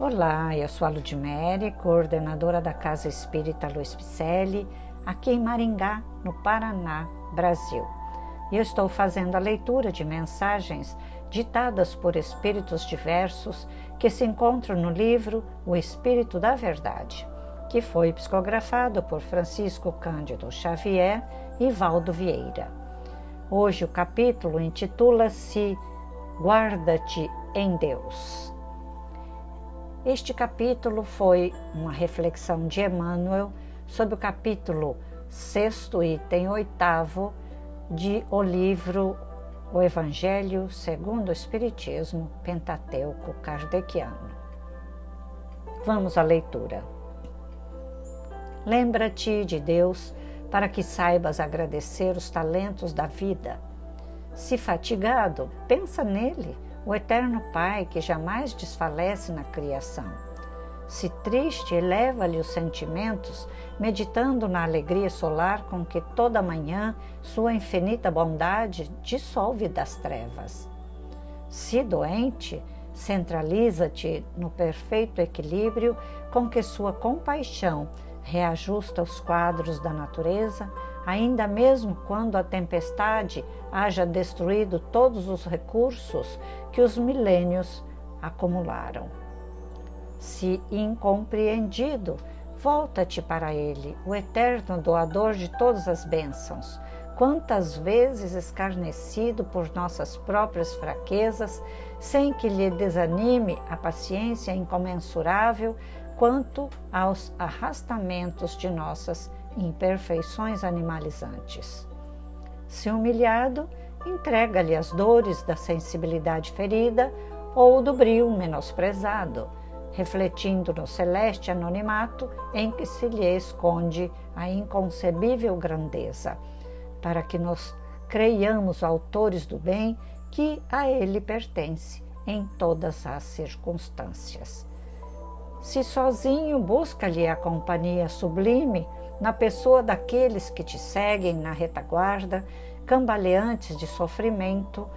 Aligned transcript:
Olá, 0.00 0.56
eu 0.56 0.68
sou 0.68 0.86
a 0.86 0.90
Ludmere, 0.90 1.72
coordenadora 1.72 2.60
da 2.60 2.72
Casa 2.72 3.08
Espírita 3.08 3.66
Luiz 3.66 3.96
Picelli, 3.96 4.64
aqui 5.04 5.32
em 5.32 5.40
Maringá, 5.40 6.04
no 6.22 6.32
Paraná, 6.34 7.08
Brasil. 7.34 7.84
E 8.52 8.56
eu 8.56 8.62
estou 8.62 8.88
fazendo 8.88 9.34
a 9.34 9.40
leitura 9.40 9.90
de 9.90 10.04
mensagens 10.04 10.96
ditadas 11.30 11.96
por 11.96 12.14
espíritos 12.14 12.86
diversos 12.86 13.66
que 13.98 14.08
se 14.08 14.24
encontram 14.24 14.76
no 14.76 14.88
livro 14.88 15.42
O 15.66 15.74
Espírito 15.74 16.38
da 16.38 16.54
Verdade, 16.54 17.26
que 17.68 17.80
foi 17.80 18.12
psicografado 18.12 19.02
por 19.02 19.20
Francisco 19.20 19.90
Cândido 19.90 20.48
Xavier 20.52 21.24
e 21.58 21.72
Valdo 21.72 22.12
Vieira. 22.12 22.70
Hoje 23.50 23.84
o 23.84 23.88
capítulo 23.88 24.60
intitula-se 24.60 25.76
Guarda-te 26.40 27.28
em 27.52 27.76
Deus. 27.78 28.56
Este 30.08 30.32
capítulo 30.32 31.02
foi 31.02 31.52
uma 31.74 31.92
reflexão 31.92 32.66
de 32.66 32.80
Emmanuel 32.80 33.52
sobre 33.86 34.14
o 34.14 34.16
capítulo 34.16 34.96
sexto 35.28 36.02
item 36.02 36.48
oitavo 36.48 37.34
de 37.90 38.24
o 38.30 38.40
livro 38.42 39.18
O 39.70 39.82
Evangelho 39.82 40.70
segundo 40.70 41.28
o 41.28 41.32
Espiritismo 41.32 42.30
Pentateuco 42.42 43.34
Kardeciano. 43.42 44.30
Vamos 45.84 46.16
à 46.16 46.22
leitura. 46.22 46.82
Lembra-te 48.64 49.44
de 49.44 49.60
Deus 49.60 50.14
para 50.50 50.70
que 50.70 50.82
saibas 50.82 51.38
agradecer 51.38 52.16
os 52.16 52.30
talentos 52.30 52.94
da 52.94 53.06
vida. 53.06 53.60
Se 54.34 54.56
fatigado, 54.56 55.50
pensa 55.68 56.02
nele 56.02 56.56
o 56.88 56.94
eterno 56.94 57.42
Pai 57.52 57.84
que 57.84 58.00
jamais 58.00 58.54
desfalece 58.54 59.30
na 59.30 59.44
criação. 59.44 60.10
Se 60.88 61.10
triste, 61.22 61.74
eleva-lhe 61.74 62.38
os 62.38 62.46
sentimentos, 62.46 63.46
meditando 63.78 64.48
na 64.48 64.62
alegria 64.62 65.10
solar 65.10 65.64
com 65.64 65.84
que 65.84 66.00
toda 66.16 66.40
manhã 66.40 66.96
sua 67.20 67.52
infinita 67.52 68.10
bondade 68.10 68.90
dissolve 69.02 69.68
das 69.68 69.96
trevas. 69.96 70.66
Se 71.50 71.84
doente, 71.84 72.62
centraliza-te 72.94 74.24
no 74.34 74.48
perfeito 74.48 75.20
equilíbrio 75.20 75.94
com 76.32 76.48
que 76.48 76.62
sua 76.62 76.94
compaixão 76.94 77.86
reajusta 78.22 79.02
os 79.02 79.20
quadros 79.20 79.78
da 79.78 79.92
natureza, 79.92 80.72
ainda 81.08 81.48
mesmo 81.48 81.96
quando 82.06 82.36
a 82.36 82.44
tempestade 82.44 83.42
haja 83.72 84.04
destruído 84.04 84.78
todos 84.78 85.26
os 85.26 85.46
recursos 85.46 86.38
que 86.70 86.82
os 86.82 86.98
milênios 86.98 87.82
acumularam. 88.20 89.06
Se 90.18 90.62
incompreendido, 90.70 92.18
volta-te 92.62 93.22
para 93.22 93.54
Ele, 93.54 93.96
o 94.04 94.14
eterno 94.14 94.82
doador 94.82 95.32
de 95.32 95.48
todas 95.56 95.88
as 95.88 96.04
bênçãos. 96.04 96.78
Quantas 97.16 97.74
vezes 97.74 98.34
escarnecido 98.34 99.44
por 99.44 99.74
nossas 99.74 100.14
próprias 100.18 100.74
fraquezas, 100.74 101.62
sem 101.98 102.34
que 102.34 102.50
lhe 102.50 102.70
desanime 102.70 103.58
a 103.70 103.78
paciência 103.78 104.52
incomensurável 104.52 105.74
quanto 106.18 106.68
aos 106.92 107.32
arrastamentos 107.38 108.58
de 108.58 108.68
nossas 108.68 109.30
imperfeições 109.58 110.64
animalizantes. 110.64 111.86
Se 112.66 112.90
humilhado, 112.90 113.68
entrega-lhe 114.06 114.76
as 114.76 114.92
dores 114.92 115.42
da 115.42 115.56
sensibilidade 115.56 116.52
ferida 116.52 117.12
ou 117.54 117.82
do 117.82 117.92
brio 117.92 118.30
menosprezado, 118.30 119.48
refletindo 119.92 120.72
no 120.72 120.86
celeste 120.86 121.50
anonimato 121.50 122.30
em 122.54 122.70
que 122.70 122.86
se 122.86 123.08
lhe 123.08 123.24
esconde 123.36 124.10
a 124.36 124.48
inconcebível 124.48 125.56
grandeza, 125.56 126.38
para 127.02 127.22
que 127.22 127.38
nos 127.38 127.74
creiamos 128.08 128.82
autores 128.82 129.46
do 129.46 129.58
bem 129.58 129.98
que 130.30 130.62
a 130.70 130.88
ele 130.88 131.20
pertence 131.20 132.02
em 132.26 132.46
todas 132.58 133.06
as 133.06 133.22
circunstâncias. 133.22 134.66
Se 135.62 135.82
sozinho 135.82 136.58
busca-lhe 136.58 137.26
a 137.26 137.34
companhia 137.34 138.08
sublime 138.08 138.86
na 139.20 139.32
pessoa 139.32 139.82
daqueles 139.82 140.50
que 140.50 140.62
te 140.62 140.78
seguem 140.78 141.34
na 141.34 141.52
retaguarda, 141.52 142.44
cambaleantes 142.86 143.76
de 143.76 143.86
sofrimento, 143.86 144.88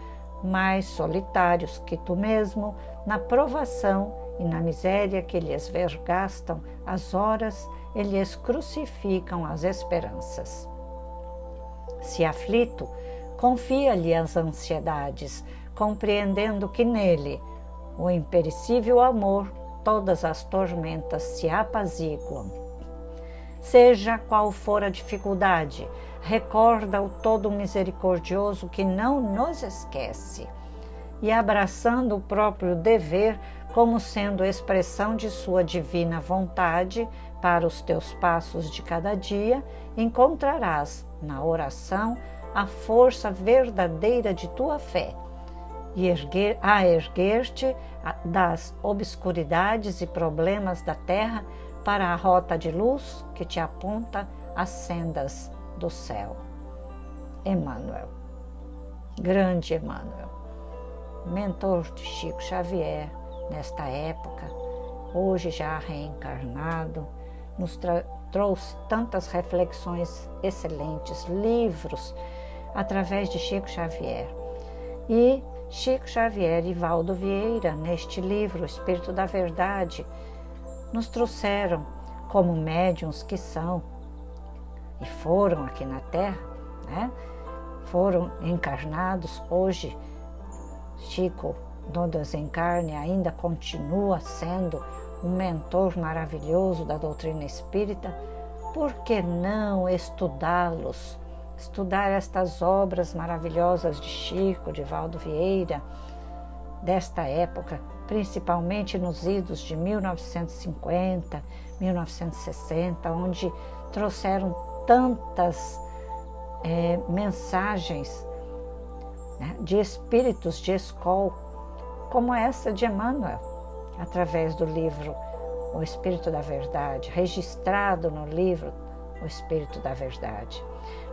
mais 0.44 0.86
solitários 0.86 1.80
que 1.86 1.98
tu 1.98 2.16
mesmo, 2.16 2.76
na 3.06 3.20
provação 3.20 4.14
e 4.40 4.44
na 4.44 4.60
miséria 4.60 5.22
que 5.22 5.40
lhes 5.40 5.68
vergastam 5.68 6.62
as 6.86 7.14
horas 7.14 7.68
e 7.94 8.02
lhes 8.02 8.36
crucificam 8.36 9.46
as 9.46 9.64
esperanças. 9.64 10.68
Se 12.02 12.26
aflito, 12.26 12.88
confia-lhe 13.40 14.14
as 14.14 14.36
ansiedades, 14.38 15.44
compreendendo 15.76 16.70
que 16.70 16.84
nele 16.84 17.42
o 17.98 18.10
imperecível 18.10 19.00
amor 19.00 19.52
todas 19.84 20.24
as 20.24 20.44
tormentas 20.44 21.24
se 21.24 21.50
apaziguam. 21.50 22.61
Seja 23.62 24.18
qual 24.18 24.52
for 24.52 24.84
a 24.84 24.90
dificuldade, 24.90 25.88
recorda 26.22 27.02
o 27.02 27.10
Todo 27.10 27.52
Misericordioso 27.52 28.68
que 28.68 28.84
não 28.84 29.22
nos 29.22 29.64
esquece 29.64 30.48
e 31.22 31.32
abraçando 31.32 32.16
o 32.16 32.22
próprio 32.22 32.76
dever 32.76 33.40
como 33.74 34.00
sendo 34.00 34.44
expressão 34.44 35.16
de 35.16 35.30
sua 35.30 35.64
divina 35.64 36.20
vontade 36.20 37.08
para 37.42 37.66
os 37.66 37.82
teus 37.82 38.14
passos 38.16 38.70
de 38.70 38.82
cada 38.82 39.16
dia, 39.16 39.64
encontrarás 39.96 41.06
na 41.22 41.44
oração 41.44 42.18
a 42.54 42.66
força 42.66 43.32
verdadeira 43.32 44.34
de 44.34 44.50
tua 44.50 44.78
fé 44.78 45.16
e 45.96 46.08
erguer, 46.08 46.58
a 46.62 46.86
erguer-te 46.86 47.76
das 48.26 48.74
obscuridades 48.82 50.02
e 50.02 50.08
problemas 50.08 50.82
da 50.82 50.96
terra 50.96 51.46
para 51.84 52.08
a 52.08 52.16
rota 52.16 52.58
de 52.58 52.72
luz 52.72 53.24
que 53.36 53.46
te 53.46 53.60
aponta 53.60 54.28
às 54.56 54.70
sendas 54.70 55.52
do 55.78 55.90
céu. 55.90 56.36
Emmanuel, 57.44 58.08
grande 59.20 59.74
Emmanuel, 59.74 60.30
mentor 61.26 61.84
de 61.96 62.04
Chico 62.04 62.42
Xavier 62.42 63.10
nesta 63.50 63.88
época, 63.88 64.46
hoje 65.14 65.50
já 65.50 65.80
reencarnado, 65.80 67.08
nos 67.58 67.80
trouxe 68.32 68.76
tantas 68.88 69.28
reflexões 69.28 70.30
excelentes, 70.44 71.26
livros 71.26 72.16
através 72.74 73.30
de 73.30 73.40
Chico 73.40 73.70
Xavier. 73.70 74.28
E 75.10 75.44
Chico 75.70 76.08
Xavier 76.08 76.66
e 76.66 76.74
Valdo 76.74 77.14
Vieira, 77.14 77.74
neste 77.74 78.22
livro, 78.22 78.66
Espírito 78.66 79.12
da 79.12 79.26
Verdade, 79.26 80.06
nos 80.92 81.08
trouxeram 81.08 81.86
como 82.30 82.54
médiums 82.54 83.24
que 83.24 83.38
são 83.38 83.82
e 85.00 85.06
foram 85.06 85.66
aqui 85.66 85.86
na 85.86 86.00
Terra, 86.00 86.38
né? 86.86 87.12
foram 87.86 88.32
encarnados. 88.42 89.42
Hoje, 89.50 89.98
Chico, 90.98 91.56
no 91.94 92.08
desencarne, 92.08 92.96
ainda 92.96 93.32
continua 93.32 94.20
sendo 94.20 94.84
um 95.24 95.30
mentor 95.30 95.98
maravilhoso 95.98 96.86
da 96.86 96.98
doutrina 96.98 97.44
espírita. 97.44 98.16
Por 98.74 98.94
que 99.04 99.22
não 99.22 99.90
estudá-los? 99.90 101.20
estudar 101.62 102.10
estas 102.10 102.62
obras 102.62 103.14
maravilhosas 103.14 104.02
de 104.02 104.08
Chico, 104.08 104.72
de 104.72 104.84
Valdo 104.84 105.20
Vieira, 105.20 105.82
desta 106.82 107.22
época, 107.22 107.80
principalmente 108.12 108.98
nos 108.98 109.26
idos 109.26 109.62
de 109.62 109.74
1950, 109.74 111.42
1960, 111.80 113.10
onde 113.10 113.50
trouxeram 113.94 114.54
tantas 114.86 115.80
é, 116.62 117.00
mensagens 117.08 118.28
né, 119.40 119.56
de 119.62 119.80
espíritos 119.80 120.58
de 120.58 120.74
escola, 120.74 121.32
como 122.12 122.34
essa 122.34 122.74
de 122.74 122.86
Emmanuel, 122.86 123.40
através 123.98 124.56
do 124.56 124.66
livro 124.66 125.16
O 125.74 125.82
Espírito 125.82 126.30
da 126.30 126.42
Verdade, 126.42 127.10
registrado 127.12 128.12
no 128.12 128.26
livro 128.26 128.74
O 129.22 129.26
Espírito 129.26 129.80
da 129.80 129.94
Verdade. 129.94 130.62